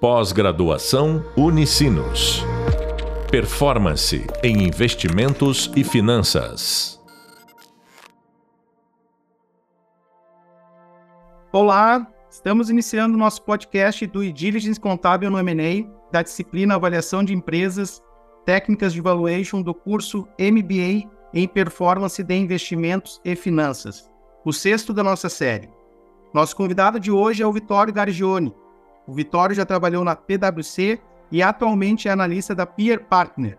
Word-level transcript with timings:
Pós-graduação 0.00 1.24
Unicinos. 1.38 2.44
Performance 3.30 4.26
em 4.44 4.62
investimentos 4.62 5.72
e 5.74 5.82
finanças. 5.82 7.02
Olá, 11.50 12.06
estamos 12.28 12.68
iniciando 12.68 13.16
nosso 13.16 13.40
podcast 13.42 14.06
do 14.06 14.30
Diligence 14.30 14.78
Contábil 14.78 15.30
no 15.30 15.38
M&A, 15.38 15.90
da 16.12 16.22
disciplina 16.22 16.74
Avaliação 16.74 17.24
de 17.24 17.32
Empresas, 17.32 18.02
Técnicas 18.44 18.92
de 18.92 19.00
Valuation 19.00 19.62
do 19.62 19.72
curso 19.72 20.28
MBA 20.38 21.10
em 21.32 21.48
Performance 21.48 22.22
de 22.22 22.34
Investimentos 22.34 23.18
e 23.24 23.34
Finanças, 23.34 24.10
o 24.44 24.52
sexto 24.52 24.92
da 24.92 25.02
nossa 25.02 25.30
série. 25.30 25.70
Nosso 26.34 26.54
convidado 26.54 27.00
de 27.00 27.10
hoje 27.10 27.42
é 27.42 27.46
o 27.46 27.52
Vitório 27.52 27.94
Gargione, 27.94 28.54
o 29.06 29.12
Vitório 29.12 29.54
já 29.54 29.64
trabalhou 29.64 30.04
na 30.04 30.16
PwC 30.16 31.00
e 31.30 31.42
atualmente 31.42 32.08
é 32.08 32.10
analista 32.10 32.54
da 32.54 32.66
Peer 32.66 33.04
Partner, 33.04 33.58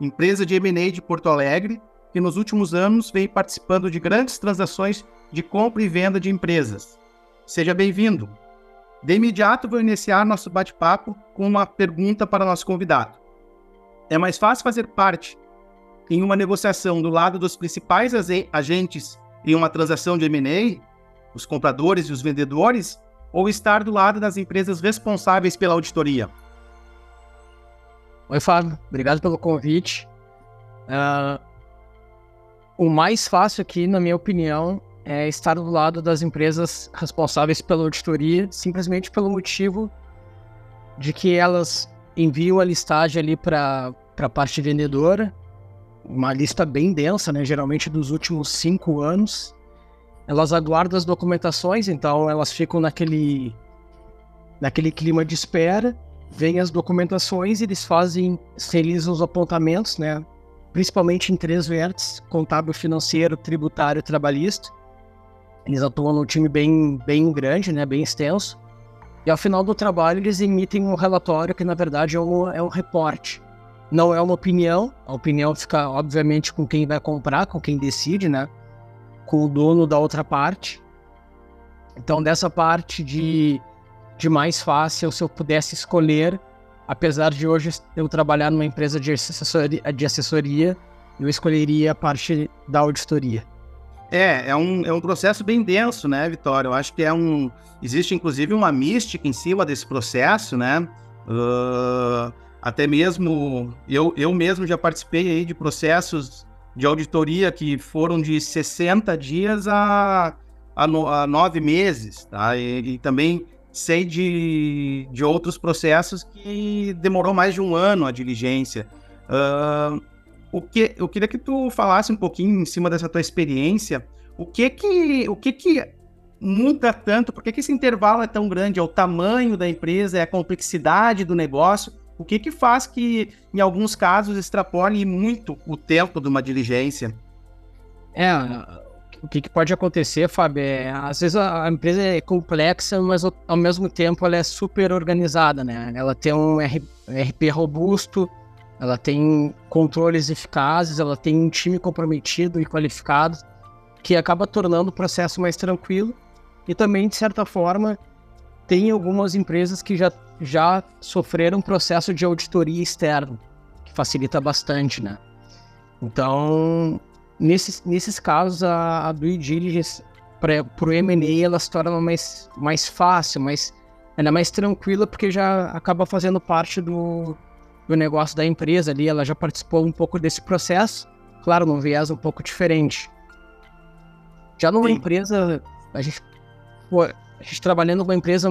empresa 0.00 0.44
de 0.44 0.54
M&A 0.54 0.90
de 0.90 1.02
Porto 1.02 1.28
Alegre, 1.28 1.80
que 2.12 2.20
nos 2.20 2.36
últimos 2.36 2.74
anos 2.74 3.10
vem 3.10 3.28
participando 3.28 3.90
de 3.90 4.00
grandes 4.00 4.38
transações 4.38 5.04
de 5.30 5.42
compra 5.42 5.82
e 5.82 5.88
venda 5.88 6.18
de 6.18 6.30
empresas. 6.30 6.98
Seja 7.46 7.74
bem-vindo. 7.74 8.28
De 9.02 9.14
imediato 9.14 9.68
vou 9.68 9.80
iniciar 9.80 10.26
nosso 10.26 10.50
bate-papo 10.50 11.16
com 11.34 11.46
uma 11.46 11.64
pergunta 11.66 12.26
para 12.26 12.44
nosso 12.44 12.66
convidado. 12.66 13.18
É 14.10 14.18
mais 14.18 14.38
fácil 14.38 14.64
fazer 14.64 14.88
parte 14.88 15.38
em 16.10 16.22
uma 16.22 16.34
negociação 16.34 17.02
do 17.02 17.10
lado 17.10 17.38
dos 17.38 17.56
principais 17.56 18.14
agentes 18.52 19.18
em 19.44 19.54
uma 19.54 19.68
transação 19.68 20.16
de 20.16 20.24
M&A, 20.24 20.80
os 21.34 21.46
compradores 21.46 22.06
e 22.06 22.12
os 22.12 22.22
vendedores, 22.22 22.98
ou 23.32 23.48
estar 23.48 23.84
do 23.84 23.90
lado 23.90 24.20
das 24.20 24.36
empresas 24.36 24.80
responsáveis 24.80 25.56
pela 25.56 25.74
auditoria? 25.74 26.28
Oi, 28.28 28.40
Fábio. 28.40 28.78
Obrigado 28.88 29.20
pelo 29.20 29.38
convite. 29.38 30.06
Uh, 30.86 31.40
o 32.76 32.88
mais 32.88 33.26
fácil 33.26 33.62
aqui, 33.62 33.86
na 33.86 33.98
minha 33.98 34.14
opinião, 34.14 34.80
é 35.04 35.26
estar 35.26 35.54
do 35.54 35.70
lado 35.70 36.02
das 36.02 36.20
empresas 36.20 36.90
responsáveis 36.94 37.62
pela 37.62 37.82
auditoria, 37.84 38.46
simplesmente 38.50 39.10
pelo 39.10 39.30
motivo 39.30 39.90
de 40.98 41.12
que 41.12 41.34
elas 41.34 41.88
enviam 42.16 42.60
a 42.60 42.64
listagem 42.64 43.20
ali 43.20 43.36
para 43.36 43.94
a 44.18 44.28
parte 44.28 44.60
vendedora, 44.60 45.34
uma 46.04 46.32
lista 46.32 46.66
bem 46.66 46.92
densa, 46.92 47.32
né? 47.32 47.44
Geralmente 47.44 47.88
dos 47.88 48.10
últimos 48.10 48.48
cinco 48.48 49.00
anos 49.00 49.54
elas 50.28 50.52
aguardam 50.52 50.98
as 50.98 51.06
documentações, 51.06 51.88
então 51.88 52.28
elas 52.28 52.52
ficam 52.52 52.78
naquele, 52.78 53.54
naquele 54.60 54.92
clima 54.92 55.24
de 55.24 55.34
espera, 55.34 55.96
vêm 56.30 56.60
as 56.60 56.70
documentações 56.70 57.60
e 57.60 57.64
eles 57.64 57.82
fazem, 57.82 58.38
realizam 58.70 59.14
os 59.14 59.22
apontamentos, 59.22 59.96
né? 59.96 60.22
Principalmente 60.70 61.32
em 61.32 61.36
três 61.36 61.66
vértices, 61.66 62.20
contábil, 62.28 62.74
financeiro, 62.74 63.38
tributário 63.38 64.00
e 64.00 64.02
trabalhista. 64.02 64.68
Eles 65.64 65.82
atuam 65.82 66.12
num 66.12 66.26
time 66.26 66.48
bem, 66.48 67.00
bem 67.06 67.32
grande, 67.32 67.72
né? 67.72 67.86
Bem 67.86 68.02
extenso. 68.02 68.58
E 69.24 69.30
ao 69.30 69.36
final 69.38 69.64
do 69.64 69.74
trabalho 69.74 70.18
eles 70.18 70.42
emitem 70.42 70.84
um 70.84 70.94
relatório 70.94 71.54
que 71.54 71.64
na 71.64 71.74
verdade 71.74 72.16
é 72.16 72.20
um, 72.20 72.48
é 72.52 72.62
um 72.62 72.68
reporte. 72.68 73.42
Não 73.90 74.14
é 74.14 74.20
uma 74.20 74.34
opinião, 74.34 74.92
a 75.06 75.14
opinião 75.14 75.54
fica 75.54 75.88
obviamente 75.88 76.52
com 76.52 76.66
quem 76.66 76.86
vai 76.86 77.00
comprar, 77.00 77.46
com 77.46 77.58
quem 77.58 77.78
decide, 77.78 78.28
né? 78.28 78.46
Com 79.28 79.44
o 79.44 79.48
dono 79.48 79.86
da 79.86 79.98
outra 79.98 80.24
parte. 80.24 80.82
Então, 81.96 82.22
dessa 82.22 82.48
parte 82.48 83.04
de, 83.04 83.60
de 84.16 84.28
mais 84.28 84.62
fácil, 84.62 85.12
se 85.12 85.22
eu 85.22 85.28
pudesse 85.28 85.74
escolher, 85.74 86.40
apesar 86.86 87.30
de 87.30 87.46
hoje 87.46 87.70
eu 87.94 88.08
trabalhar 88.08 88.50
numa 88.50 88.64
empresa 88.64 88.98
de 88.98 89.12
assessoria, 89.12 89.82
de 89.92 90.06
assessoria 90.06 90.76
eu 91.20 91.28
escolheria 91.28 91.92
a 91.92 91.94
parte 91.94 92.48
da 92.66 92.80
auditoria. 92.80 93.44
É, 94.10 94.48
é 94.48 94.56
um, 94.56 94.86
é 94.86 94.92
um 94.92 95.00
processo 95.00 95.44
bem 95.44 95.62
denso, 95.62 96.08
né, 96.08 96.28
Vitória? 96.30 96.68
Eu 96.68 96.72
acho 96.72 96.94
que 96.94 97.02
é 97.02 97.12
um. 97.12 97.50
Existe 97.82 98.14
inclusive 98.14 98.54
uma 98.54 98.72
mística 98.72 99.28
em 99.28 99.32
cima 99.32 99.66
desse 99.66 99.86
processo, 99.86 100.56
né? 100.56 100.88
Uh, 101.26 102.32
até 102.62 102.86
mesmo 102.86 103.74
eu, 103.86 104.14
eu 104.16 104.32
mesmo 104.32 104.66
já 104.66 104.78
participei 104.78 105.28
aí 105.28 105.44
de 105.44 105.54
processos 105.54 106.47
de 106.76 106.86
auditoria 106.86 107.50
que 107.50 107.78
foram 107.78 108.20
de 108.20 108.40
60 108.40 109.16
dias 109.16 109.66
a, 109.66 110.36
a, 110.74 110.86
no, 110.86 111.06
a 111.06 111.26
nove 111.26 111.60
meses, 111.60 112.24
tá? 112.24 112.56
E, 112.56 112.94
e, 112.94 112.98
também 112.98 113.44
sei 113.72 114.04
de, 114.04 115.08
de 115.12 115.24
outros 115.24 115.58
processos 115.58 116.24
que 116.24 116.94
demorou 116.94 117.34
mais 117.34 117.54
de 117.54 117.60
um 117.60 117.74
ano 117.74 118.06
a 118.06 118.10
diligência. 118.10 118.86
Uh, 119.28 120.00
o 120.50 120.62
que, 120.62 120.94
eu 120.96 121.08
queria 121.08 121.28
que 121.28 121.38
tu 121.38 121.70
falasse 121.70 122.12
um 122.12 122.16
pouquinho 122.16 122.60
em 122.60 122.64
cima 122.64 122.88
dessa 122.88 123.08
tua 123.08 123.20
experiência. 123.20 124.06
O 124.36 124.46
que 124.46 124.70
que, 124.70 125.28
o 125.28 125.36
que, 125.36 125.52
que 125.52 125.84
muda 126.40 126.92
tanto? 126.92 127.32
Por 127.32 127.42
que, 127.42 127.52
que 127.52 127.60
esse 127.60 127.72
intervalo 127.72 128.22
é 128.22 128.26
tão 128.26 128.48
grande? 128.48 128.80
É 128.80 128.82
o 128.82 128.88
tamanho 128.88 129.56
da 129.56 129.68
empresa? 129.68 130.18
É 130.18 130.22
a 130.22 130.26
complexidade 130.26 131.24
do 131.24 131.34
negócio? 131.34 131.92
O 132.18 132.24
que 132.24 132.38
que 132.38 132.50
faz 132.50 132.86
que, 132.86 133.30
em 133.54 133.60
alguns 133.60 133.94
casos, 133.94 134.36
extrapole 134.36 135.04
muito 135.04 135.56
o 135.66 135.76
tempo 135.76 136.20
de 136.20 136.28
uma 136.28 136.42
diligência? 136.42 137.14
É, 138.12 138.32
o 139.22 139.28
que, 139.28 139.40
que 139.40 139.48
pode 139.48 139.72
acontecer, 139.72 140.28
Fábio, 140.28 140.62
é, 140.62 140.90
às 140.90 141.20
vezes 141.20 141.36
a, 141.36 141.68
empresa 141.68 142.02
é 142.02 142.20
complexa, 142.20 143.00
mas 143.00 143.22
ao 143.24 143.56
mesmo 143.56 143.88
tempo 143.88 144.26
ela 144.26 144.36
é 144.36 144.42
super 144.42 144.92
organizada, 144.92 145.62
né? 145.62 145.92
Ela 145.94 146.14
tem 146.14 146.32
um 146.32 146.58
RP 146.58 147.48
robusto, 147.52 148.28
ela 148.80 148.96
tem 148.96 149.54
controles 149.68 150.30
eficazes, 150.30 150.98
ela 151.00 151.16
tem 151.16 151.36
um 151.36 151.48
time 151.48 151.78
comprometido 151.78 152.60
e 152.60 152.66
qualificado, 152.66 153.38
que 154.02 154.16
acaba 154.16 154.46
tornando 154.46 154.90
o 154.90 154.92
processo 154.92 155.40
mais 155.40 155.56
tranquilo 155.56 156.14
e 156.66 156.74
também, 156.74 157.08
de 157.08 157.16
certa 157.16 157.44
forma, 157.44 157.98
tem 158.68 158.90
algumas 158.90 159.34
empresas 159.34 159.82
que 159.82 159.96
já, 159.96 160.12
já 160.40 160.84
sofreram 161.00 161.60
processo 161.60 162.12
de 162.14 162.24
auditoria 162.24 162.82
externa, 162.82 163.40
que 163.84 163.92
facilita 163.92 164.40
bastante, 164.40 165.02
né? 165.02 165.18
Então, 166.00 167.00
nesses, 167.40 167.82
nesses 167.84 168.20
casos, 168.20 168.62
a, 168.62 169.08
a 169.08 169.12
due 169.12 169.38
diligence 169.38 170.04
para 170.38 170.64
o 170.80 170.92
M&A 170.92 171.44
ela 171.44 171.58
se 171.58 171.70
torna 171.70 171.90
mais, 172.00 172.48
mais 172.56 172.86
fácil, 172.86 173.40
mais, 173.40 173.74
ela 174.16 174.28
é 174.28 174.30
mais 174.30 174.50
tranquila 174.50 175.06
porque 175.06 175.30
já 175.30 175.70
acaba 175.70 176.06
fazendo 176.06 176.38
parte 176.38 176.80
do, 176.80 177.36
do 177.88 177.96
negócio 177.96 178.36
da 178.36 178.44
empresa 178.44 178.92
ali, 178.92 179.08
ela 179.08 179.24
já 179.24 179.34
participou 179.34 179.84
um 179.84 179.90
pouco 179.90 180.18
desse 180.18 180.42
processo, 180.42 181.08
claro, 181.42 181.66
num 181.66 181.80
viés 181.80 182.10
um 182.10 182.16
pouco 182.16 182.42
diferente. 182.42 183.10
Já 184.58 184.70
numa 184.70 184.88
Sim. 184.88 184.94
empresa, 184.94 185.62
a 185.94 186.02
gente 186.02 186.22
a 187.38 187.42
gente 187.42 187.60
trabalhando 187.60 188.04
com 188.04 188.10
uma 188.10 188.16
empresa 188.16 188.50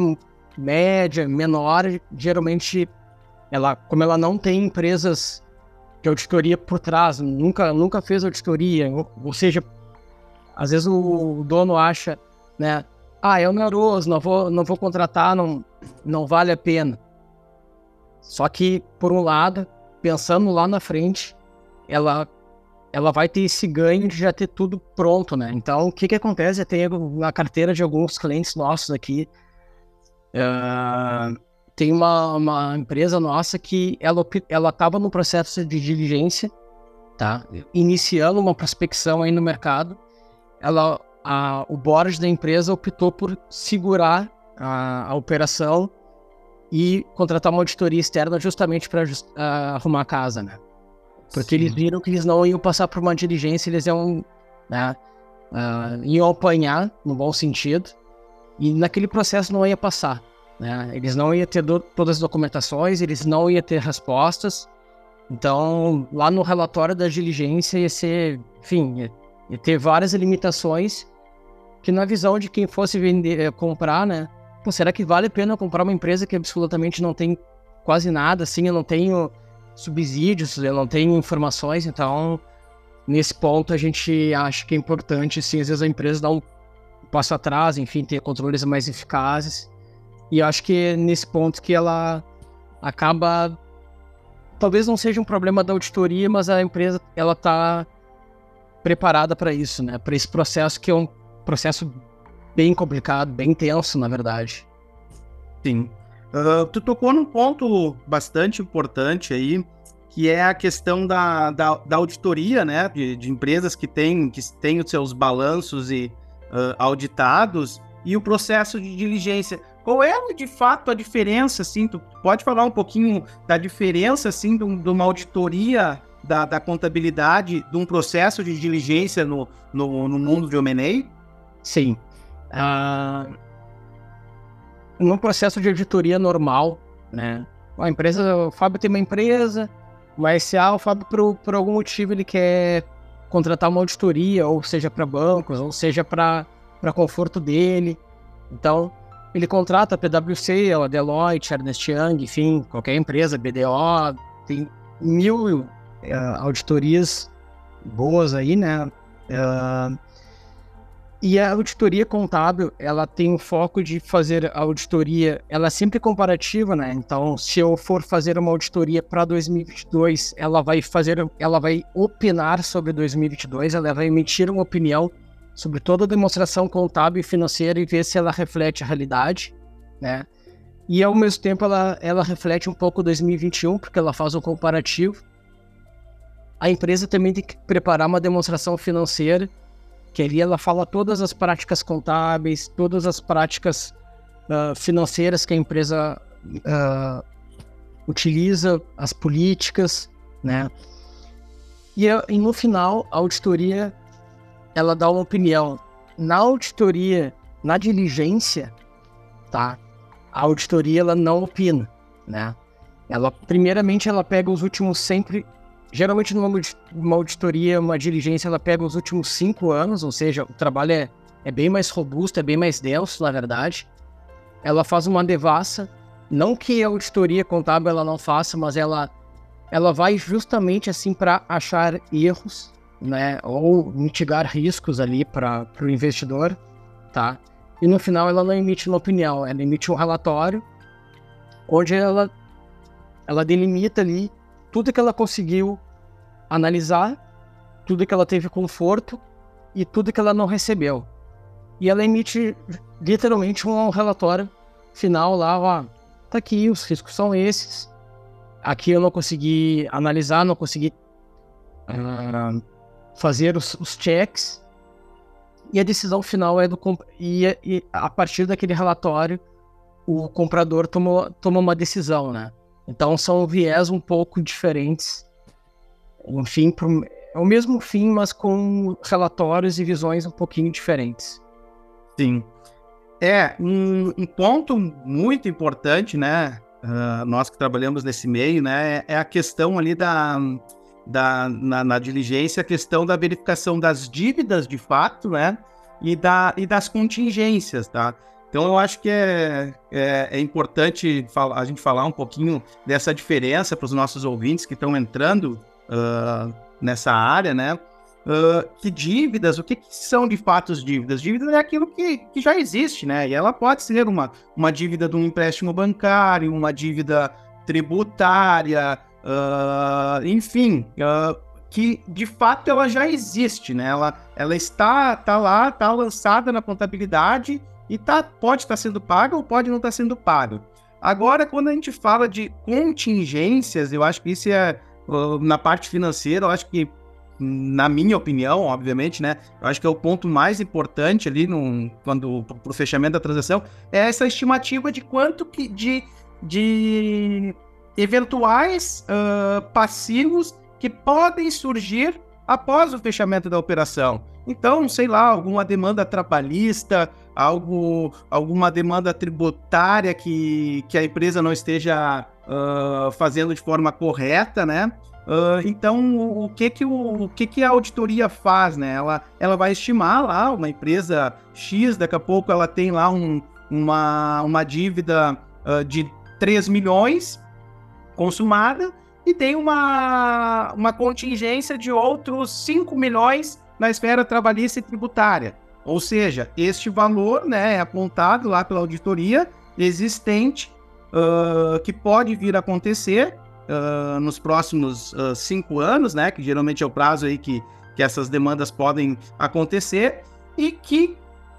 média, 0.58 1.28
menor, 1.28 1.86
geralmente, 2.16 2.90
ela, 3.52 3.76
como 3.76 4.04
ela 4.04 4.18
não 4.18 4.38
tem 4.38 4.66
empresas 4.66 5.44
de 6.02 6.10
auditoria 6.10 6.58
por 6.58 6.80
trás, 6.80 7.20
nunca, 7.20 7.74
nunca 7.74 8.02
fez 8.02 8.24
auditoria, 8.24 8.90
ou, 8.90 9.12
ou 9.24 9.34
seja, 9.34 9.64
às 10.56 10.72
vezes 10.72 10.88
o, 10.88 11.44
dono 11.46 11.78
acha, 11.78 12.18
né, 12.58 12.84
ah, 13.22 13.40
é 13.40 13.48
oneroso, 13.48 14.10
não 14.10 14.20
vou, 14.20 14.50
não 14.50 14.64
vou 14.64 14.78
contratar, 14.78 15.36
não, 15.36 15.64
não 16.04 16.26
vale 16.26 16.52
a 16.52 16.58
pena. 16.58 17.00
Só 18.22 18.48
que, 18.50 18.84
por 19.00 19.12
um 19.12 19.22
lado, 19.22 19.68
pensando 20.02 20.50
lá 20.52 20.68
na 20.68 20.80
frente, 20.80 21.36
ela 21.88 22.28
ela 22.98 23.12
vai 23.12 23.30
ter 23.30 23.42
esse 23.42 23.68
ganho 23.68 24.08
de 24.08 24.18
já 24.18 24.34
ter 24.34 24.48
tudo 24.48 24.80
pronto, 24.80 25.38
né? 25.38 25.52
Então, 25.54 25.88
o 25.88 25.92
que 25.92 26.08
que 26.08 26.16
acontece? 26.16 26.62
Eu 26.62 26.66
tenho 26.66 27.12
na 27.20 27.32
carteira 27.32 27.72
de 27.72 27.84
alguns 27.84 28.18
clientes 28.18 28.56
nossos 28.56 28.90
aqui, 28.90 29.30
uh, 30.34 31.40
tem 31.76 31.92
uma, 31.92 32.34
uma 32.34 32.76
empresa 32.76 33.20
nossa 33.20 33.60
que 33.60 34.00
ela 34.00 34.26
ela 34.50 34.70
estava 34.70 34.98
no 34.98 35.12
processo 35.12 35.64
de 35.64 35.80
diligência, 35.80 36.50
tá? 37.20 37.46
Iniciando 37.72 38.40
uma 38.40 38.56
prospecção 38.56 39.22
aí 39.22 39.32
no 39.32 39.44
mercado, 39.44 39.96
ela 40.60 41.00
a, 41.24 41.68
o 41.70 41.78
board 41.78 42.20
da 42.20 42.28
empresa 42.28 42.74
optou 42.74 43.12
por 43.12 43.38
segurar 43.48 44.28
a, 44.58 45.12
a 45.12 45.14
operação 45.14 45.88
e 46.72 47.06
contratar 47.14 47.52
uma 47.52 47.62
auditoria 47.62 48.00
externa 48.00 48.40
justamente 48.40 48.90
para 48.90 49.04
uh, 49.04 49.76
arrumar 49.76 50.02
a 50.02 50.06
casa, 50.06 50.42
né? 50.42 50.58
Porque 51.34 51.58
Sim. 51.58 51.64
eles 51.64 51.74
viram 51.74 52.00
que 52.00 52.10
eles 52.10 52.26
não 52.26 52.46
iam 52.46 52.60
passar 52.60 52.88
por 52.88 53.00
uma 53.00 53.16
diligência, 53.16 53.70
eles 53.70 53.86
iam, 53.86 54.24
né, 54.70 54.96
uh, 55.52 56.04
iam 56.04 56.30
apanhar, 56.30 56.92
no 57.06 57.16
bom 57.16 57.32
sentido, 57.34 57.90
e 58.60 58.74
naquele 58.74 59.08
processo 59.08 59.52
não 59.54 59.66
ia 59.66 59.78
passar. 59.78 60.24
Né? 60.60 60.92
Eles 60.94 61.16
não 61.16 61.34
iam 61.34 61.46
ter 61.46 61.64
todas 61.96 62.18
as 62.18 62.20
documentações, 62.20 63.02
eles 63.02 63.26
não 63.26 63.50
iam 63.50 63.62
ter 63.62 63.80
respostas. 63.80 64.68
Então, 65.30 66.08
lá 66.12 66.32
no 66.32 66.42
relatório 66.42 66.96
da 66.96 67.08
diligência 67.08 67.78
ia 67.78 67.90
ser, 67.90 68.40
enfim, 68.60 69.10
ia, 69.50 69.58
ter 69.58 69.78
várias 69.78 70.14
limitações 70.14 71.06
que 71.84 71.92
na 71.92 72.06
visão 72.06 72.40
de 72.40 72.50
quem 72.50 72.66
fosse 72.66 72.98
vender, 72.98 73.52
comprar, 73.54 74.08
né, 74.08 74.28
pô, 74.64 74.72
será 74.72 74.92
que 74.92 75.06
vale 75.06 75.28
a 75.28 75.30
pena 75.30 75.56
comprar 75.56 75.84
uma 75.84 75.94
empresa 75.94 76.26
que 76.26 76.36
absolutamente 76.36 77.02
não 77.02 77.14
tem 77.14 77.38
quase 77.84 78.10
nada, 78.12 78.44
assim, 78.44 78.68
eu 78.68 78.74
não 78.74 78.84
tenho 78.84 79.32
subsídios, 79.78 80.58
eu 80.58 80.74
não 80.74 80.88
tenho 80.88 81.16
informações, 81.16 81.86
então 81.86 82.40
nesse 83.08 83.34
ponto 83.34 83.74
a 83.74 83.78
gente 83.78 84.34
acha 84.34 84.66
que 84.66 84.76
é 84.76 84.78
importante, 84.78 85.42
sim, 85.42 85.62
às 85.62 85.68
vezes 85.68 85.82
a 85.82 85.88
empresa 85.88 86.22
dá 86.22 86.30
um 86.30 86.42
passo 87.12 87.34
atrás, 87.34 87.78
enfim, 87.78 88.04
ter 88.04 88.20
controles 88.20 88.64
mais 88.64 88.90
eficazes. 88.90 89.70
E 90.32 90.42
acho 90.42 90.64
que 90.64 90.74
é 90.76 90.98
nesse 90.98 91.26
ponto 91.26 91.62
que 91.62 91.74
ela 91.74 92.22
acaba 92.82 93.58
talvez 94.60 94.88
não 94.88 94.98
seja 94.98 95.22
um 95.22 95.24
problema 95.24 95.64
da 95.64 95.74
auditoria, 95.74 96.30
mas 96.30 96.50
a 96.50 96.62
empresa 96.62 97.00
ela 97.16 97.34
está 97.34 97.86
preparada 98.84 99.36
para 99.36 99.54
isso, 99.54 99.84
né? 99.84 99.98
Para 99.98 100.16
esse 100.16 100.28
processo 100.28 100.82
que 100.82 100.90
é 100.90 100.94
um 100.94 101.08
processo 101.46 101.92
bem 102.56 102.74
complicado, 102.74 103.32
bem 103.32 103.54
tenso, 103.54 103.98
na 104.00 104.08
verdade. 104.08 104.66
Sim. 105.64 105.90
Uh, 106.34 106.66
tu 106.66 106.82
tocou 106.82 107.14
num 107.14 107.26
ponto 107.26 107.96
bastante 108.06 108.62
importante 108.62 109.34
aí, 109.34 109.64
que 110.10 110.30
é 110.30 110.44
a 110.44 110.54
questão 110.54 111.08
da, 111.08 111.52
da, 111.52 111.76
da 111.76 111.96
auditoria, 111.96 112.66
né? 112.66 112.90
De, 112.90 113.16
de, 113.16 113.30
empresas 113.32 113.76
que 113.76 113.88
têm, 113.88 114.30
que 114.30 114.42
têm 114.60 114.80
os 114.80 114.90
seus 114.90 115.14
balanços 115.14 115.92
e 115.92 116.12
uh, 116.52 116.76
auditados 116.78 117.82
e 118.04 118.18
o 118.18 118.22
processo 118.22 118.80
de 118.80 118.96
diligência. 118.96 119.60
Qual 119.84 120.04
é, 120.04 120.34
de 120.34 120.48
fato, 120.48 120.92
a 120.92 120.94
diferença, 120.94 121.62
assim? 121.62 121.88
Tu 121.88 122.02
pode 122.22 122.44
falar 122.44 122.66
um 122.66 122.72
pouquinho 122.72 123.24
da 123.48 123.58
diferença, 123.58 124.30
assim, 124.30 124.58
de, 124.58 124.66
de 124.76 124.90
uma 124.90 125.06
auditoria 125.06 126.02
da, 126.24 126.46
da, 126.46 126.60
contabilidade, 126.60 127.66
de 127.72 127.78
um 127.78 127.86
processo 127.86 128.44
de 128.44 128.60
diligência 128.60 129.24
no, 129.24 129.48
no, 129.72 130.08
no 130.08 130.20
mundo 130.20 130.50
de 130.50 130.58
M&A? 130.58 131.06
Sim. 131.64 131.98
Uh, 132.52 133.34
no 135.00 135.18
processo 135.18 135.62
de 135.62 135.68
auditoria 135.68 136.18
normal, 136.18 136.78
né? 137.12 137.46
A 137.78 137.90
empresa, 137.90 138.36
o 138.36 138.52
Fábio 138.52 138.80
tem 138.80 138.90
uma 138.90 139.00
empresa, 139.00 139.70
uma 140.18 140.38
SA, 140.40 140.74
o 140.74 140.80
Fábio, 140.80 141.06
por, 141.06 141.36
por 141.36 141.56
algum 141.56 141.74
motivo, 141.74 142.12
ele 142.12 142.24
quer 142.24 142.84
contratar 143.30 143.70
uma 143.70 143.80
auditoria, 143.82 144.48
ou 144.48 144.64
seja, 144.64 144.90
para 144.90 145.06
bancos, 145.06 145.60
ou 145.60 145.72
seja, 145.72 146.04
para 146.04 146.46
conforto 146.96 147.40
dele. 147.40 147.98
Então, 148.52 148.92
ele 149.34 149.46
contrata 149.46 149.96
a 149.96 149.98
PwC, 149.98 150.74
a 150.74 150.88
Deloitte, 150.88 151.54
Ernest 151.54 151.92
Young, 151.92 152.24
enfim, 152.24 152.66
qualquer 152.70 152.96
empresa, 152.96 153.38
BDO, 153.38 154.18
tem 154.48 154.68
mil 155.00 155.60
uh, 155.60 155.66
auditorias 156.40 157.30
boas 157.86 158.34
aí, 158.34 158.56
né? 158.56 158.86
Uh, 159.30 159.98
e 161.22 161.40
a 161.40 161.52
auditoria 161.52 162.06
contábil, 162.06 162.72
ela 162.78 163.08
tem 163.08 163.34
o 163.34 163.40
foco 163.40 163.84
de 163.84 164.00
fazer 164.00 164.52
a 164.56 164.60
auditoria, 164.60 165.42
ela 165.50 165.68
é 165.68 165.70
sempre 165.70 166.00
comparativa, 166.00 166.76
né? 166.76 166.94
Então, 166.94 167.36
se 167.36 167.60
eu 167.60 167.76
for 167.76 168.04
fazer 168.04 168.38
uma 168.38 168.52
auditoria 168.52 169.02
para 169.02 169.26
2022, 169.26 170.36
ela 170.38 170.62
vai 170.62 170.80
fazer, 170.80 171.18
ela 171.40 171.60
vai 171.60 171.84
opinar 171.96 172.64
sobre 172.64 172.94
2022, 172.94 173.74
ela 173.74 173.94
vai 173.96 174.06
emitir 174.06 174.50
uma 174.50 174.62
opinião 174.62 175.10
sobre 175.56 175.80
toda 175.80 176.04
a 176.04 176.08
demonstração 176.08 176.70
contábil 176.70 177.20
e 177.22 177.24
financeira 177.24 177.80
e 177.80 177.86
ver 177.86 178.06
se 178.06 178.20
ela 178.20 178.30
reflete 178.30 178.84
a 178.84 178.86
realidade, 178.86 179.56
né? 180.00 180.24
E 180.88 181.04
ao 181.04 181.16
mesmo 181.16 181.42
tempo 181.42 181.66
ela, 181.66 181.98
ela 182.00 182.24
reflete 182.24 182.70
um 182.70 182.74
pouco 182.74 183.02
2021, 183.02 183.80
porque 183.80 183.98
ela 183.98 184.14
faz 184.14 184.36
um 184.36 184.42
comparativo. 184.42 185.22
A 186.60 186.70
empresa 186.70 187.08
também 187.08 187.34
tem 187.34 187.44
que 187.44 187.58
preparar 187.66 188.08
uma 188.08 188.22
demonstração 188.22 188.78
financeira, 188.78 189.50
que 190.18 190.24
ali 190.24 190.42
ela 190.42 190.58
fala 190.58 190.84
todas 190.84 191.22
as 191.22 191.32
práticas 191.32 191.84
contábeis, 191.84 192.68
todas 192.68 193.06
as 193.06 193.20
práticas 193.20 193.94
uh, 194.50 194.74
financeiras 194.76 195.46
que 195.46 195.54
a 195.54 195.58
empresa 195.58 196.20
uh, 196.44 197.24
utiliza, 198.08 198.82
as 198.98 199.14
políticas, 199.14 200.10
né? 200.44 200.72
E, 201.96 202.08
e 202.30 202.40
no 202.40 202.52
final, 202.52 203.06
a 203.12 203.18
auditoria 203.18 203.94
ela 204.74 204.96
dá 204.96 205.08
uma 205.08 205.22
opinião. 205.22 205.80
Na 206.18 206.38
auditoria, 206.38 207.32
na 207.64 207.78
diligência, 207.78 208.74
tá? 209.52 209.78
A 210.32 210.42
auditoria 210.42 211.02
ela 211.02 211.14
não 211.14 211.44
opina, 211.44 211.88
né? 212.28 212.56
Ela 213.08 213.32
primeiramente 213.32 214.10
ela 214.10 214.24
pega 214.24 214.50
os 214.50 214.64
últimos 214.64 214.98
sempre, 214.98 215.46
geralmente 215.92 216.36
numa 216.36 216.62
uma 216.94 217.16
auditoria, 217.16 217.80
uma 217.80 217.98
diligência, 217.98 218.48
ela 218.48 218.60
pega 218.60 218.84
os 218.84 218.96
últimos 218.96 219.30
cinco 219.30 219.72
anos, 219.72 220.04
ou 220.04 220.12
seja, 220.12 220.44
o 220.44 220.54
trabalho 220.54 220.92
é, 220.92 221.10
é 221.46 221.52
bem 221.52 221.70
mais 221.70 221.90
robusto, 221.90 222.40
é 222.40 222.44
bem 222.44 222.58
mais 222.58 222.80
denso, 222.80 223.24
na 223.24 223.32
verdade. 223.32 223.88
Ela 224.64 224.84
faz 224.84 225.08
uma 225.08 225.24
devassa, 225.24 225.90
não 226.30 226.56
que 226.56 226.84
a 226.84 226.88
auditoria 226.88 227.46
contábil 227.46 227.90
ela 227.90 228.04
não 228.04 228.18
faça, 228.18 228.58
mas 228.58 228.76
ela 228.76 229.10
ela 229.70 229.92
vai 229.92 230.18
justamente 230.18 230.90
assim 230.90 231.14
para 231.14 231.44
achar 231.50 232.00
erros 232.12 232.72
né, 233.02 233.38
ou 233.44 233.92
mitigar 233.92 234.46
riscos 234.46 235.00
ali 235.00 235.26
para 235.26 235.68
o 235.82 235.90
investidor, 235.90 236.58
tá? 237.12 237.38
E 237.82 237.88
no 237.88 238.00
final 238.00 238.30
ela 238.30 238.44
não 238.44 238.54
emite 238.54 238.88
uma 238.88 238.98
opinião, 238.98 239.46
ela 239.46 239.62
emite 239.62 239.92
um 239.92 239.96
relatório 239.96 240.64
onde 241.68 241.94
ela 241.94 242.30
ela 243.28 243.44
delimita 243.44 244.02
ali 244.02 244.32
tudo 244.72 244.92
que 244.92 245.00
ela 245.00 245.14
conseguiu 245.14 245.80
analisar, 246.50 247.18
tudo 247.86 248.06
que 248.06 248.14
ela 248.14 248.26
teve 248.26 248.50
conforto 248.50 249.20
e 249.74 249.86
tudo 249.86 250.12
que 250.12 250.20
ela 250.20 250.34
não 250.34 250.46
recebeu. 250.46 251.06
E 251.80 251.90
ela 251.90 252.04
emite 252.04 252.56
literalmente 253.02 253.68
um 253.68 253.90
relatório 253.90 254.50
final 254.94 255.36
lá, 255.36 255.60
ó, 255.60 255.84
tá 256.30 256.38
aqui, 256.38 256.70
os 256.70 256.84
riscos 256.84 257.14
são 257.14 257.34
esses. 257.36 257.90
Aqui 258.64 258.92
eu 258.92 259.00
não 259.00 259.12
consegui 259.12 259.88
analisar, 259.92 260.44
não 260.44 260.56
consegui 260.56 260.92
uh, 261.90 262.62
fazer 263.16 263.56
os, 263.56 263.76
os 263.76 263.96
checks 264.00 264.66
e 265.72 265.80
a 265.80 265.84
decisão 265.84 266.22
final 266.22 266.60
é 266.60 266.68
do 266.68 266.80
e, 267.20 267.46
e 267.64 267.84
a 267.92 268.10
partir 268.10 268.46
daquele 268.46 268.74
relatório 268.74 269.40
o 270.06 270.30
comprador 270.30 270.88
tomou, 270.88 271.30
toma 271.42 271.60
uma 271.60 271.76
decisão, 271.76 272.32
né? 272.32 272.52
Então 272.88 273.18
são 273.18 273.46
viés 273.46 273.90
um 273.90 274.00
pouco 274.00 274.42
diferentes. 274.42 275.26
Enfim, 276.28 276.72
pro, 276.72 277.04
é 277.34 277.40
o 277.40 277.46
mesmo 277.46 277.80
fim, 277.80 278.10
mas 278.10 278.34
com 278.34 278.96
relatórios 279.04 279.80
e 279.80 279.84
visões 279.84 280.26
um 280.26 280.32
pouquinho 280.32 280.72
diferentes. 280.72 281.42
Sim. 282.20 282.44
É, 283.22 283.56
um, 283.60 284.14
um 284.18 284.26
ponto 284.26 284.78
muito 284.78 285.48
importante, 285.48 286.18
né? 286.18 286.60
Uh, 286.84 287.26
nós 287.26 287.50
que 287.50 287.58
trabalhamos 287.58 288.04
nesse 288.04 288.28
meio, 288.28 288.62
né? 288.62 289.04
É 289.08 289.18
a 289.18 289.26
questão 289.26 289.78
ali 289.78 289.96
da, 289.96 290.38
da, 291.06 291.50
na, 291.50 291.84
na, 291.84 292.00
diligência 292.00 292.62
a 292.62 292.64
questão 292.64 293.06
da 293.06 293.16
verificação 293.16 293.80
das 293.80 294.08
dívidas 294.10 294.68
de 294.68 294.78
fato, 294.78 295.30
né? 295.30 295.58
E, 296.02 296.16
da, 296.16 296.54
e 296.56 296.68
das 296.68 296.88
contingências, 296.88 297.88
tá? 297.88 298.14
Então 298.50 298.66
eu 298.66 298.78
acho 298.78 299.00
que 299.00 299.10
é, 299.10 299.74
é, 299.92 300.30
é 300.32 300.40
importante 300.40 301.26
a 301.36 301.66
gente 301.66 301.82
falar 301.82 302.06
um 302.06 302.12
pouquinho 302.12 302.62
dessa 302.86 303.14
diferença 303.14 303.76
para 303.76 303.86
os 303.86 303.92
nossos 303.92 304.24
ouvintes 304.24 304.66
que 304.66 304.74
estão 304.74 304.96
entrando 304.96 305.60
uh, 305.90 306.54
nessa 306.82 307.12
área, 307.12 307.54
né? 307.54 307.74
Uh, 308.26 308.68
que 308.82 308.92
dívidas, 308.92 309.58
o 309.58 309.64
que, 309.64 309.76
que, 309.76 309.86
são 309.90 310.28
de 310.28 310.36
fato 310.36 310.72
as 310.72 310.84
dívidas? 310.84 311.22
Dívidas 311.22 311.50
é 311.50 311.58
aquilo 311.58 311.88
que, 311.88 312.18
que 312.18 312.42
já 312.42 312.58
existe, 312.58 313.06
né? 313.06 313.28
E 313.28 313.34
ela 313.34 313.54
pode 313.54 313.84
ser 313.84 314.08
uma, 314.08 314.32
uma 314.56 314.72
dívida 314.72 315.08
de 315.08 315.16
um 315.16 315.24
empréstimo 315.24 315.72
bancário, 315.72 316.54
uma 316.54 316.74
dívida 316.74 317.32
tributária, 317.66 319.00
Uh, 319.28 320.26
enfim, 320.26 320.86
uh, 320.98 321.38
que 321.70 322.02
de 322.08 322.26
fato 322.26 322.70
ela 322.70 322.88
já 322.88 323.10
existe, 323.10 323.74
né? 323.74 323.88
Ela, 323.88 324.14
ela 324.38 324.56
está, 324.56 325.18
tá 325.18 325.38
lá, 325.38 325.68
está 325.68 325.92
lançada 325.92 326.50
na 326.50 326.62
contabilidade 326.62 327.62
e 327.90 327.98
tá, 327.98 328.22
pode 328.24 328.64
estar 328.64 328.74
tá 328.74 328.78
sendo 328.78 329.00
paga 329.00 329.36
ou 329.36 329.44
pode 329.44 329.70
não 329.70 329.78
estar 329.78 329.90
tá 329.90 329.92
sendo 329.92 330.16
paga. 330.16 330.62
Agora, 331.02 331.46
quando 331.46 331.70
a 331.70 331.72
gente 331.72 331.92
fala 331.92 332.28
de 332.28 332.52
contingências, 332.64 333.94
eu 333.94 334.04
acho 334.04 334.22
que 334.22 334.32
isso 334.32 334.50
é 334.50 334.80
na 335.42 335.58
parte 335.58 335.90
financeira, 335.90 336.46
eu 336.46 336.50
acho 336.50 336.68
que 336.68 336.90
na 337.40 337.88
minha 337.88 338.18
opinião, 338.18 338.62
obviamente, 338.62 339.22
né? 339.22 339.38
Eu 339.62 339.68
acho 339.68 339.80
que 339.80 339.86
é 339.86 339.90
o 339.90 339.96
ponto 339.96 340.28
mais 340.28 340.60
importante 340.60 341.30
ali 341.30 341.46
no, 341.46 341.90
quando 342.04 342.44
para 342.44 342.72
o 342.72 342.74
fechamento 342.74 343.14
da 343.14 343.20
transação 343.20 343.62
é 343.92 344.00
essa 344.00 344.26
estimativa 344.26 344.92
de 344.92 345.02
quanto 345.02 345.46
que 345.46 345.68
de, 345.68 346.04
de 346.42 347.54
eventuais 347.96 349.06
uh, 349.08 349.62
passivos 349.72 350.56
que 350.80 350.90
podem 350.90 351.52
surgir 351.52 352.20
após 352.48 352.94
o 352.94 353.00
fechamento 353.00 353.50
da 353.50 353.60
operação. 353.60 354.24
Então, 354.48 354.88
sei 354.88 355.08
lá, 355.08 355.24
alguma 355.24 355.66
demanda 355.66 356.06
trabalhista, 356.06 357.10
algo, 357.38 358.12
alguma 358.32 358.72
demanda 358.72 359.14
tributária 359.14 360.12
que, 360.12 360.84
que 360.90 360.98
a 360.98 361.04
empresa 361.04 361.40
não 361.40 361.52
esteja 361.54 362.26
uh, 362.48 363.12
fazendo 363.12 363.54
de 363.54 363.62
forma 363.62 363.92
correta, 363.92 364.66
né? 364.66 364.92
Uh, 365.28 365.62
então, 365.68 366.18
o 366.18 366.50
que 366.50 366.68
que, 366.68 366.84
o, 366.84 367.26
o, 367.26 367.30
que 367.30 367.46
que 367.46 367.64
a 367.64 367.70
auditoria 367.70 368.28
faz, 368.28 368.76
né? 368.76 368.96
Ela, 368.96 369.22
ela 369.40 369.56
vai 369.56 369.72
estimar 369.74 370.26
lá 370.26 370.52
uma 370.52 370.68
empresa 370.68 371.32
X, 371.54 371.96
daqui 371.96 372.16
a 372.16 372.20
pouco 372.20 372.52
ela 372.52 372.68
tem 372.68 372.90
lá 372.90 373.08
um, 373.12 373.40
uma, 373.70 374.42
uma 374.42 374.64
dívida 374.64 375.38
uh, 375.64 375.86
de 375.86 376.10
3 376.40 376.68
milhões 376.68 377.40
consumada 378.16 378.92
e 379.28 379.34
tem 379.34 379.56
uma, 379.56 380.74
uma 380.74 380.92
contingência 380.92 381.78
de 381.78 381.92
outros 381.92 382.66
5 382.66 382.98
milhões 382.98 383.62
na 383.78 383.92
esfera 383.92 384.26
trabalhista 384.26 384.80
e 384.80 384.82
tributária. 384.82 385.56
Ou 385.88 386.02
seja, 386.02 386.52
este 386.58 386.90
valor 386.90 387.46
né, 387.46 387.76
é 387.76 387.80
apontado 387.80 388.50
lá 388.50 388.64
pela 388.64 388.82
auditoria 388.82 389.48
existente 389.78 390.70
uh, 391.14 391.80
que 391.80 391.94
pode 391.94 392.36
vir 392.36 392.58
a 392.58 392.60
acontecer 392.60 393.34
uh, 393.70 394.20
nos 394.20 394.38
próximos 394.38 395.14
uh, 395.14 395.34
cinco 395.34 395.80
anos, 395.80 396.14
né, 396.14 396.30
que 396.30 396.44
geralmente 396.44 396.84
é 396.84 396.86
o 396.86 396.90
prazo 396.90 397.26
aí 397.26 397.38
que, 397.38 397.64
que 397.96 398.04
essas 398.04 398.28
demandas 398.28 398.70
podem 398.70 399.18
acontecer, 399.40 400.24
e 400.58 400.74
que 400.74 401.16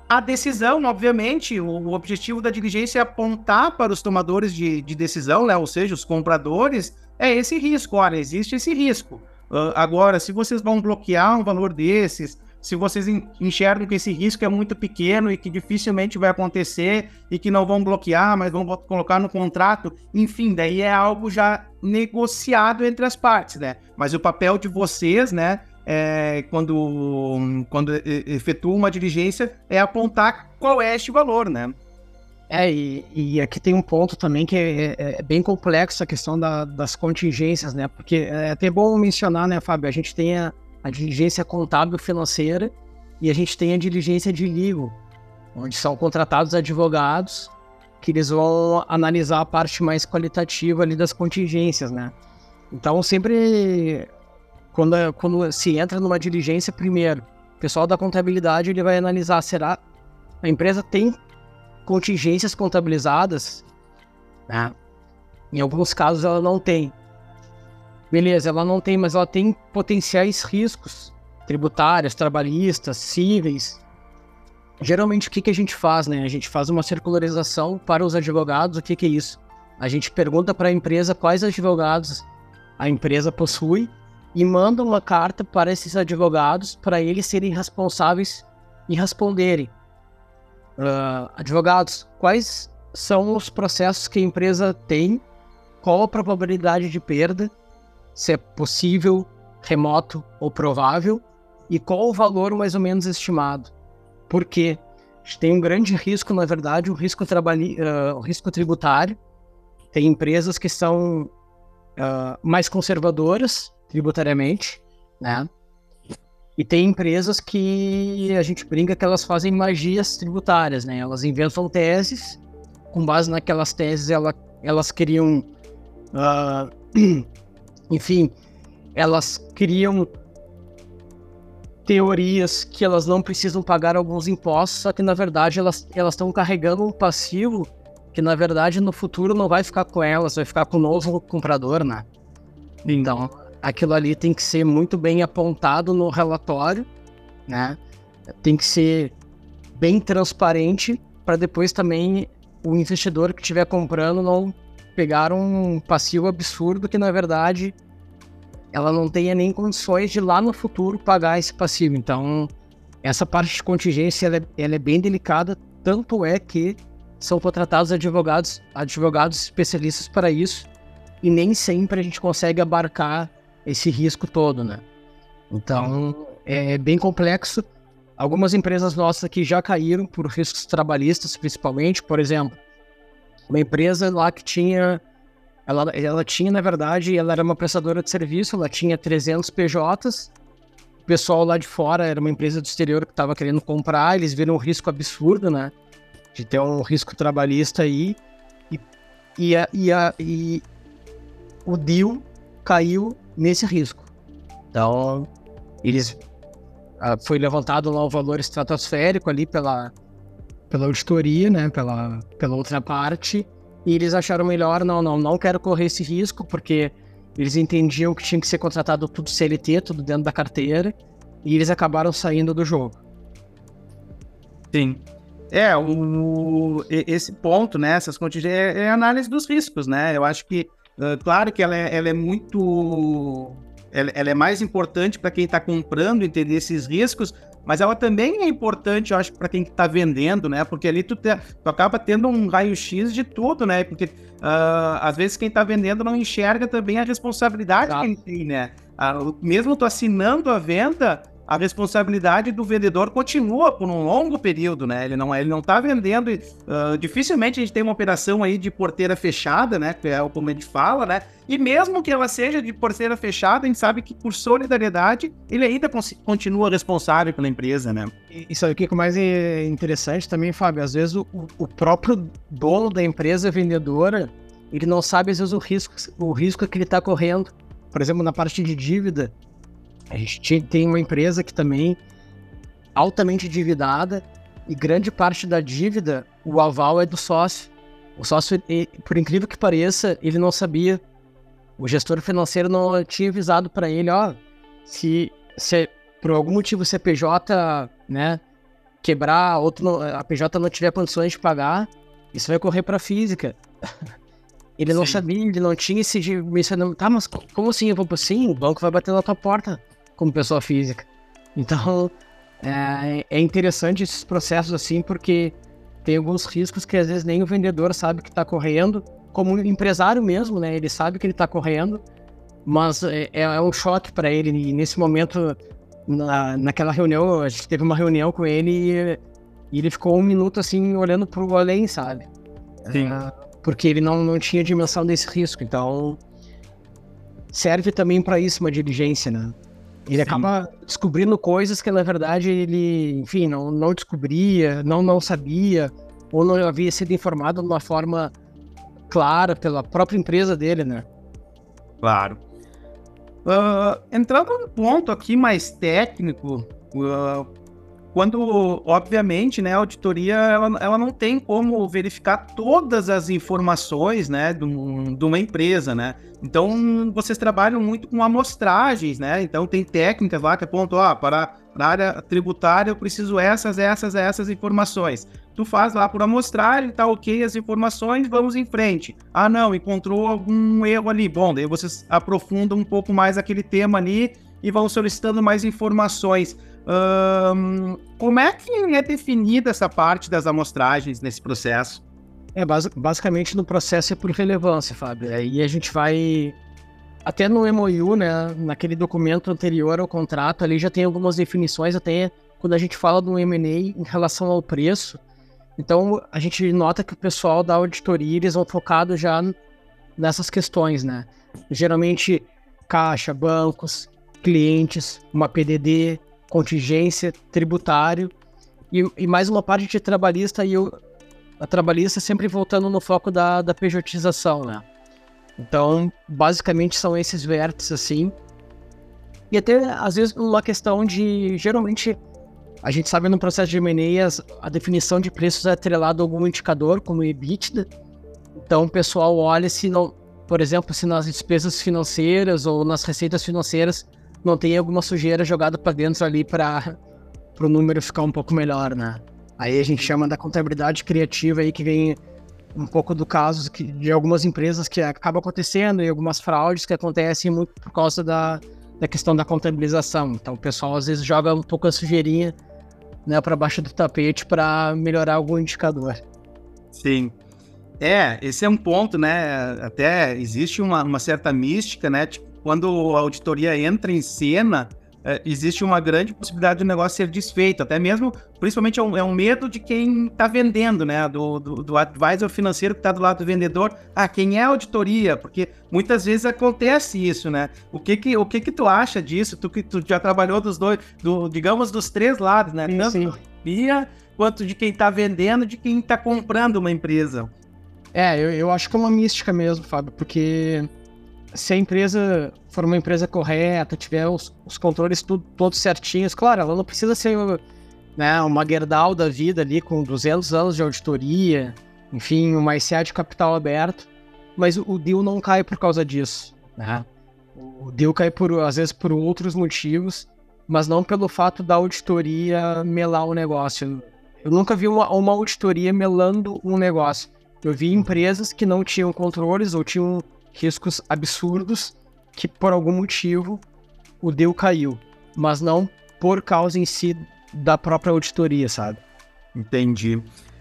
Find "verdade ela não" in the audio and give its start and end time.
157.12-159.08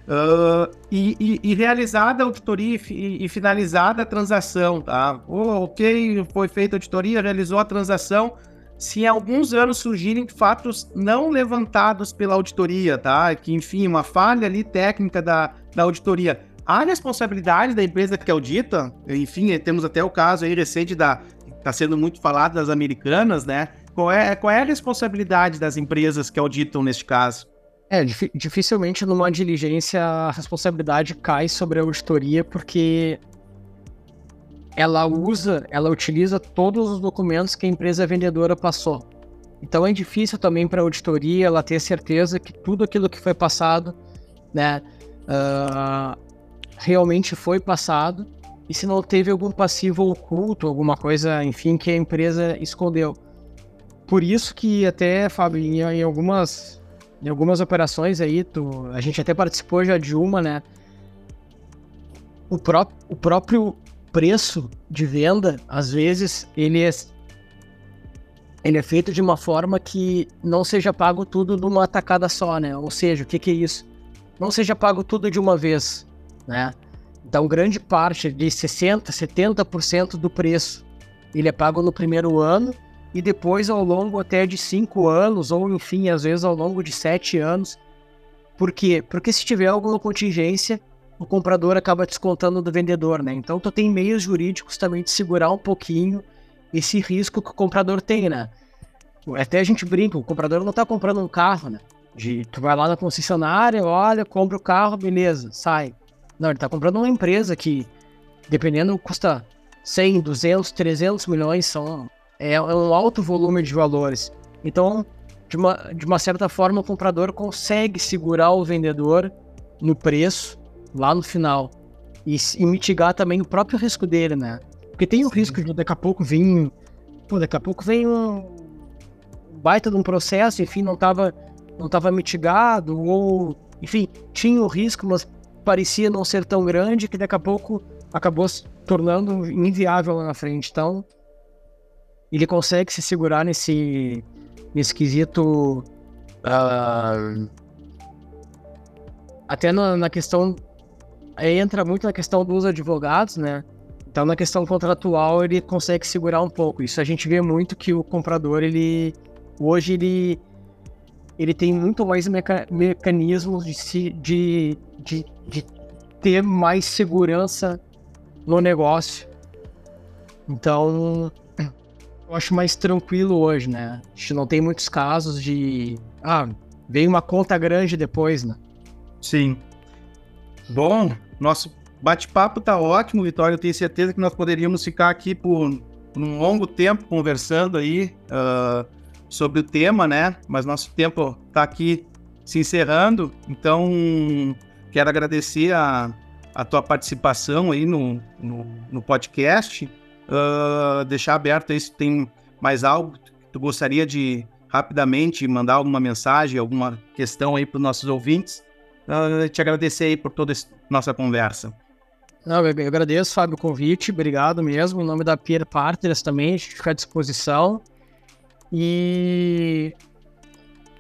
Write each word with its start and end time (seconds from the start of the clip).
Uh, 0.08 0.72
e, 0.90 1.18
e, 1.20 1.52
e, 1.52 1.54
realizada 1.54 2.24
a 2.24 2.26
auditoria 2.26 2.80
e, 2.90 3.26
e, 3.26 3.28
finalizada 3.28 4.04
a 4.04 4.06
transação, 4.06 4.80
tá? 4.80 5.20
Oh, 5.28 5.64
ok, 5.64 6.26
foi 6.32 6.48
feita 6.48 6.76
a 6.76 6.78
auditoria, 6.78 7.22
realizou 7.22 7.60
a 7.60 7.66
transação. 7.66 8.34
se 8.78 9.02
em 9.02 9.08
alguns 9.08 9.54
anos 9.54 9.80
surgirem 9.80 10.26
fatos 10.28 10.90
não 10.96 11.30
levantados 11.30 12.14
pela 12.14 12.36
auditoria, 12.36 12.98
tá? 12.98 13.36
Que, 13.36 13.54
enfim, 13.54 13.86
uma 13.86 14.02
falha 14.02 14.46
ali 14.46 14.64
técnica 14.64 15.22
da, 15.22 15.54
da 15.76 15.84
auditoria, 15.84 16.40
a 16.68 16.84
responsabilidade 16.84 17.74
da 17.74 17.82
empresa 17.82 18.18
que 18.18 18.30
audita, 18.30 18.94
enfim, 19.08 19.58
temos 19.58 19.86
até 19.86 20.04
o 20.04 20.10
caso 20.10 20.44
aí 20.44 20.54
recente 20.54 20.94
da 20.94 21.22
está 21.58 21.72
sendo 21.72 21.98
muito 21.98 22.22
falado 22.22 22.54
das 22.54 22.70
americanas, 22.70 23.46
né? 23.46 23.70
Qual 23.94 24.12
é, 24.12 24.36
qual 24.36 24.52
é 24.52 24.62
a 24.62 24.64
responsabilidade 24.66 25.60
das 25.60 25.76
empresas 25.76 26.30
que 26.30 26.40
auditam 26.40 26.84
neste 26.84 27.04
caso? 27.04 27.48
É, 27.90 28.04
dificilmente 28.36 29.06
numa 29.06 29.32
diligência 29.32 30.04
a 30.04 30.32
responsabilidade 30.32 31.16
cai 31.16 31.48
sobre 31.48 31.80
a 31.80 31.84
auditoria, 31.84 32.44
porque 32.44 33.20
ela 34.76 35.06
usa, 35.06 35.66
ela 35.70 35.90
utiliza 35.90 36.40
todos 36.40 36.90
os 36.90 37.00
documentos 37.00 37.56
que 37.56 37.66
a 37.66 37.70
empresa 37.70 38.06
vendedora 38.06 38.56
passou. 38.56 39.10
Então 39.62 39.88
é 39.88 39.92
difícil 39.92 40.38
também 40.38 40.68
para 40.68 40.82
a 40.82 40.84
auditoria 40.84 41.48
ela 41.48 41.64
ter 41.64 41.80
certeza 41.80 42.40
que 42.40 42.54
tudo 42.54 42.84
aquilo 42.84 43.10
que 43.10 43.20
foi 43.20 43.34
passado, 43.34 43.96
né, 44.54 44.82
uh, 45.24 46.27
realmente 46.78 47.36
foi 47.36 47.60
passado 47.60 48.26
e 48.70 48.74
se 48.74 48.86
não 48.86 49.02
teve 49.02 49.32
algum 49.32 49.52
passivo 49.52 50.10
oculto, 50.10 50.68
alguma 50.68 50.96
coisa, 50.96 51.44
enfim, 51.44 51.78
que 51.78 51.90
a 51.90 51.96
empresa 51.96 52.58
escondeu. 52.62 53.16
Por 54.06 54.24
isso 54.24 54.56
que 54.56 54.86
até, 54.86 55.28
Fábio, 55.28 55.62
em, 55.62 56.02
algumas 56.02 56.82
em 57.22 57.30
algumas 57.30 57.60
operações 57.60 58.22
aí, 58.22 58.44
tu, 58.44 58.88
a 58.94 59.02
gente 59.02 59.20
até 59.20 59.34
participou 59.34 59.84
já 59.84 59.98
de 59.98 60.16
uma, 60.16 60.42
né? 60.42 60.62
O, 62.50 62.58
pró 62.58 62.88
o 63.10 63.16
próprio 63.16 63.76
preço 64.12 64.70
de 64.90 65.06
venda, 65.06 65.58
às 65.68 65.92
vezes, 65.92 66.48
ele 66.56 66.82
é, 66.82 66.90
ele 68.64 68.78
é 68.78 68.82
feito 68.82 69.12
de 69.12 69.22
uma 69.22 69.36
forma 69.36 69.80
que 69.80 70.28
não 70.44 70.64
seja 70.64 70.94
pago 70.94 71.26
tudo 71.26 71.58
numa 71.58 71.88
tacada 71.88 72.30
só, 72.30 72.60
né? 72.60 72.78
Ou 72.78 72.92
seja, 72.92 73.24
o 73.24 73.28
que, 73.28 73.40
que 73.40 73.52
é 73.52 73.54
isso? 73.54 73.86
Não 74.40 74.52
seja 74.52 74.76
pago 74.76 75.04
tudo 75.04 75.30
de 75.30 75.40
uma 75.40 75.58
vez, 75.58 76.07
né? 76.48 76.74
Então, 77.26 77.48
grande 77.48 77.80
parte 77.80 78.32
de 78.32 78.46
60%, 78.46 79.08
70% 79.08 80.12
do 80.18 80.30
preço 80.30 80.86
ele 81.36 81.50
é 81.50 81.52
pago 81.52 81.82
no 81.82 81.92
primeiro 81.92 82.40
ano 82.40 82.74
e 83.14 83.22
depois 83.22 83.70
ao 83.70 83.84
longo 83.84 84.20
até 84.20 84.46
de 84.46 84.58
cinco 84.58 85.08
anos, 85.08 85.52
ou 85.52 85.70
enfim, 85.70 86.10
às 86.10 86.24
vezes 86.24 86.46
ao 86.46 86.56
longo 86.56 86.82
de 86.82 86.92
sete 86.92 87.38
anos. 87.38 87.78
Por 88.58 88.72
quê? 88.72 89.04
Porque 89.08 89.32
se 89.32 89.46
tiver 89.46 89.68
alguma 89.68 90.00
contingência, 90.00 90.80
o 91.20 91.26
comprador 91.26 91.76
acaba 91.78 92.06
descontando 92.06 92.62
do 92.62 92.72
vendedor, 92.72 93.22
né? 93.22 93.34
Então 93.34 93.60
tu 93.60 93.72
tem 93.72 93.90
meios 93.90 94.24
jurídicos 94.24 94.78
também 94.78 95.04
de 95.04 95.10
segurar 95.10 95.52
um 95.52 95.58
pouquinho 95.58 96.24
esse 96.74 97.00
risco 97.00 97.42
que 97.42 97.50
o 97.50 97.54
comprador 97.54 98.02
tem, 98.02 98.30
né? 98.30 98.50
Até 99.36 99.60
a 99.60 99.64
gente 99.64 99.84
brinca, 99.84 100.18
o 100.18 100.24
comprador 100.24 100.64
não 100.64 100.72
tá 100.72 100.86
comprando 100.86 101.20
um 101.20 101.28
carro, 101.28 101.70
né? 101.70 101.80
De, 102.16 102.46
tu 102.46 102.62
vai 102.62 102.76
lá 102.76 102.88
na 102.88 102.98
concessionária, 102.98 103.84
olha, 103.84 104.26
compra 104.26 104.58
o 104.58 104.62
carro, 104.62 104.98
beleza, 104.98 105.50
sai. 105.52 105.94
Não, 106.40 106.50
ele 106.50 106.60
tá 106.60 106.70
comprando 106.70 106.98
uma 106.98 107.10
empresa 107.10 107.56
que, 107.56 107.88
dependendo, 108.50 108.98
custa 108.98 109.46
100, 109.84 110.22
200, 110.22 110.72
300 110.72 111.28
milhões, 111.28 111.66
são, 111.66 112.10
é, 112.40 112.54
é 112.54 112.62
um 112.62 112.94
alto 112.94 113.24
volume 113.24 113.62
de 113.64 113.74
valores. 113.74 114.32
Então, 114.64 115.06
de 115.50 115.58
uma, 115.58 115.74
de 115.96 116.06
uma 116.06 116.20
certa 116.20 116.50
forma, 116.50 116.82
o 116.82 116.84
comprador 116.84 117.34
consegue 117.34 118.00
segurar 118.00 118.52
o 118.52 118.64
vendedor 118.64 119.32
no 119.82 119.96
preço 119.96 120.60
lá 120.94 121.16
no 121.16 121.24
final. 121.24 121.72
E, 122.26 122.36
e, 122.58 122.66
mitigar 122.66 123.14
também 123.14 123.40
o 123.42 123.48
próprio 123.48 123.80
risco 123.80 124.06
dele, 124.06 124.36
né? 124.36 124.60
Porque 124.92 125.08
tem 125.08 125.26
o 125.26 125.30
risco 125.30 125.64
de 125.64 125.74
daqui 125.74 125.94
a 125.94 125.96
pouco 125.96 126.24
vir. 126.24 126.72
Pô, 127.28 127.40
daqui 127.40 127.56
a 127.56 127.60
pouco 127.60 127.84
vem 127.84 128.06
um 128.06 128.46
baita 129.62 129.90
de 129.90 129.96
um 129.96 130.04
processo, 130.04 130.62
enfim, 130.62 130.82
não 130.82 130.94
estava 130.94 131.34
não 131.78 131.88
tava 131.88 132.12
mitigado, 132.12 133.00
ou 133.00 133.56
enfim, 133.82 134.08
tinha 134.34 134.62
o 134.62 134.68
risco, 134.68 135.06
mas 135.06 135.28
parecia 135.68 136.10
não 136.10 136.24
ser 136.24 136.46
tão 136.46 136.64
grande 136.64 137.10
que 137.10 137.18
daqui 137.18 137.36
a 137.36 137.40
pouco 137.40 137.84
acabou 138.14 138.48
se 138.48 138.64
tornando 138.86 139.46
inviável 139.52 140.16
lá 140.16 140.24
na 140.24 140.34
frente. 140.34 140.72
Então, 140.72 141.04
ele 142.32 142.48
consegue 142.48 142.94
se 142.94 143.02
segurar 143.02 143.44
nesse, 143.44 144.24
nesse 144.74 144.96
quesito. 144.96 145.84
Uh, 146.38 147.50
até 149.46 149.74
na, 149.74 149.98
na 149.98 150.10
questão 150.10 150.56
aí 151.36 151.60
entra 151.60 151.84
muito 151.84 152.08
na 152.08 152.14
questão 152.14 152.46
dos 152.46 152.64
advogados, 152.64 153.36
né? 153.36 153.62
Então, 154.10 154.26
na 154.26 154.38
questão 154.38 154.66
contratual, 154.66 155.44
ele 155.44 155.60
consegue 155.60 156.08
segurar 156.08 156.42
um 156.42 156.50
pouco. 156.50 156.82
Isso 156.82 157.02
a 157.02 157.04
gente 157.04 157.28
vê 157.28 157.42
muito 157.42 157.76
que 157.76 157.94
o 157.94 158.06
comprador, 158.06 158.64
ele 158.64 159.14
hoje 159.60 159.96
ele 159.96 160.40
ele 161.38 161.54
tem 161.54 161.74
muito 161.74 162.06
mais 162.06 162.26
meca 162.26 162.66
mecanismos 162.72 163.66
de, 163.66 163.74
se, 163.74 164.10
de, 164.12 164.78
de, 164.98 165.26
de 165.48 165.64
ter 166.22 166.44
mais 166.44 166.86
segurança 166.86 167.80
no 168.46 168.60
negócio. 168.62 169.28
Então, 170.48 171.32
eu 172.28 172.36
acho 172.36 172.54
mais 172.54 172.76
tranquilo 172.76 173.38
hoje, 173.38 173.70
né? 173.70 174.02
A 174.04 174.18
gente 174.18 174.34
não 174.34 174.46
tem 174.46 174.62
muitos 174.62 174.90
casos 174.90 175.42
de. 175.42 175.98
Ah, 176.24 176.48
veio 176.90 177.10
uma 177.10 177.22
conta 177.22 177.58
grande 177.58 177.96
depois, 177.96 178.44
né? 178.44 178.56
Sim. 179.22 179.58
Bom, 180.70 181.12
nosso 181.40 181.74
bate-papo 182.02 182.60
tá 182.60 182.78
ótimo, 182.80 183.24
Vitória. 183.24 183.56
Eu 183.56 183.60
tenho 183.60 183.74
certeza 183.74 184.14
que 184.14 184.20
nós 184.20 184.34
poderíamos 184.34 184.84
ficar 184.84 185.10
aqui 185.10 185.34
por 185.34 185.70
um 186.16 186.40
longo 186.40 186.68
tempo 186.68 187.06
conversando 187.06 187.78
aí 187.78 188.14
uh, 188.32 188.86
sobre 189.30 189.62
o 189.62 189.64
tema, 189.64 190.08
né? 190.08 190.36
Mas 190.48 190.66
nosso 190.66 190.92
tempo 190.94 191.38
tá 191.54 191.64
aqui 191.64 192.06
se 192.44 192.60
encerrando. 192.60 193.32
Então, 193.48 194.56
quero 194.98 195.12
agradecer 195.12 195.72
a, 195.76 196.12
a 196.56 196.66
tua 196.66 196.82
participação 196.82 197.72
aí 197.72 197.86
no, 197.86 198.20
no, 198.40 198.66
no 198.92 199.00
podcast. 199.00 199.86
Uh, 200.28 201.06
deixar 201.06 201.36
aberto 201.36 201.72
aí 201.72 201.80
se 201.80 201.92
tem 201.92 202.28
mais 202.60 202.84
algo 202.84 203.12
que 203.14 203.32
tu 203.52 203.60
gostaria 203.60 204.08
de 204.08 204.44
rapidamente 204.68 205.48
mandar 205.48 205.76
alguma 205.76 206.00
mensagem, 206.00 206.60
alguma 206.60 206.98
questão 207.14 207.56
aí 207.56 207.64
para 207.64 207.78
os 207.78 207.84
nossos 207.84 208.10
ouvintes 208.10 208.64
uh, 209.08 209.48
te 209.48 209.62
agradecer 209.62 210.06
aí 210.06 210.18
por 210.18 210.32
toda 210.32 210.52
essa 210.52 210.68
nossa 210.90 211.14
conversa. 211.14 211.72
Não, 212.44 212.66
eu 212.66 212.88
agradeço, 212.88 213.36
Fábio, 213.36 213.56
o 213.56 213.62
convite. 213.62 214.10
Obrigado 214.10 214.64
mesmo. 214.64 215.00
Em 215.00 215.06
nome 215.06 215.24
da 215.24 215.38
Peer 215.38 215.64
Partners 215.64 216.24
também, 216.24 216.56
a 216.56 216.58
gente 216.58 216.74
fica 216.74 216.90
à 216.90 216.94
disposição. 216.94 217.82
E 218.74 219.94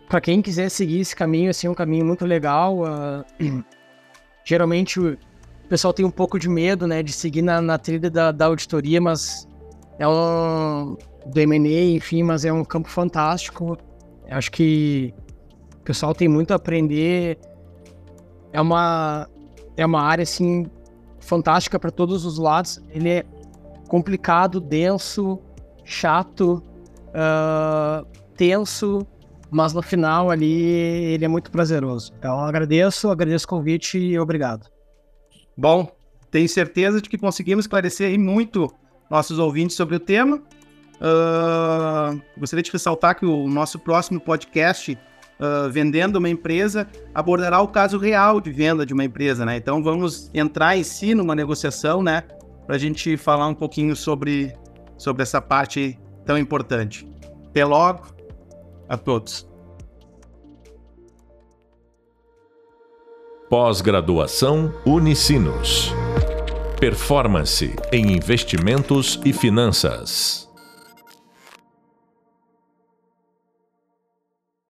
para 0.08 0.22
quem 0.22 0.40
quiser 0.40 0.70
seguir 0.70 1.00
esse 1.00 1.16
caminho, 1.16 1.50
assim, 1.50 1.68
um 1.68 1.74
caminho 1.74 2.06
muito 2.06 2.26
legal. 2.26 2.84
Uh, 2.84 3.66
geralmente 4.48 4.98
o 4.98 5.18
pessoal 5.68 5.94
tem 5.94 6.06
um 6.06 6.10
pouco 6.10 6.40
de 6.40 6.48
medo, 6.48 6.88
né, 6.88 7.04
de 7.04 7.12
seguir 7.12 7.42
na, 7.42 7.62
na 7.62 7.78
trilha 7.78 8.10
da, 8.10 8.32
da 8.32 8.46
auditoria, 8.46 9.02
mas 9.02 9.46
é 10.00 10.08
um 10.08 10.96
do 11.26 11.40
M&A, 11.42 11.96
enfim, 11.98 12.24
mas 12.24 12.46
é 12.46 12.54
um 12.54 12.64
campo 12.64 12.88
fantástico. 12.88 13.78
Eu 14.26 14.38
acho 14.38 14.50
que 14.50 15.14
o 15.76 15.84
pessoal 15.84 16.16
tem 16.16 16.30
muito 16.30 16.54
a 16.54 16.56
aprender 16.56 17.38
é 18.54 18.62
uma, 18.62 19.28
é 19.76 19.86
uma 19.86 20.02
área 20.02 20.24
assim 20.24 20.66
fantástica 21.20 21.78
para 21.78 21.92
todos 21.92 22.24
os 22.24 22.38
lados. 22.38 22.82
Ele 22.90 23.10
é 23.10 23.26
complicado, 23.90 24.62
denso, 24.62 25.38
chato, 25.84 26.64
uh, 27.10 28.08
tenso, 28.38 29.06
mas 29.52 29.74
no 29.74 29.82
final 29.82 30.30
ali 30.30 30.62
ele 30.62 31.26
é 31.26 31.28
muito 31.28 31.52
prazeroso. 31.52 32.14
Então 32.18 32.40
agradeço, 32.40 33.10
agradeço 33.10 33.46
o 33.46 33.50
convite 33.50 33.98
e 33.98 34.20
obrigado. 34.20 34.68
Bom, 35.58 35.92
tenho 36.30 36.48
certeza 36.48 37.02
de 37.02 37.10
que 37.10 37.18
conseguimos 37.18 37.66
esclarecer 37.66 38.18
muito 38.20 38.72
nossos 39.10 39.40
ouvintes 39.40 39.76
sobre 39.76 39.96
o 39.96 40.00
tema. 40.00 40.42
Uh, 40.98 42.22
gostaria 42.38 42.64
de 42.64 42.72
ressaltar 42.72 43.18
que 43.18 43.26
o 43.26 43.48
nosso 43.48 43.80
próximo 43.80 44.20
podcast 44.20 44.98
uh, 45.40 45.70
vendendo 45.70 46.18
uma 46.18 46.30
empresa 46.30 46.88
abordará 47.14 47.62
o 47.62 47.68
caso 47.68 47.98
real 47.98 48.42
de 48.42 48.52
venda 48.52 48.86
de 48.86 48.94
uma 48.94 49.04
empresa, 49.04 49.46
né? 49.46 49.58
Então 49.58 49.82
vamos 49.84 50.30
entrar 50.34 50.78
em 50.78 50.84
si 50.84 51.14
numa 51.14 51.36
negociação, 51.36 52.04
né? 52.04 52.24
Para 52.66 52.76
a 52.76 52.80
gente 52.80 53.16
falar 53.16 53.48
um 53.48 53.54
pouquinho 53.54 53.96
sobre, 53.96 54.54
sobre 54.98 55.24
essa 55.24 55.42
parte 55.42 55.98
tão 56.26 56.38
importante. 56.38 57.08
Até 57.50 57.64
logo 57.64 58.17
a 58.88 58.98
todos. 58.98 59.48
Pós-graduação 63.50 64.74
Unicinos. 64.86 65.94
Performance 66.80 67.76
em 67.92 68.12
investimentos 68.12 69.20
e 69.24 69.32
finanças. 69.32 70.47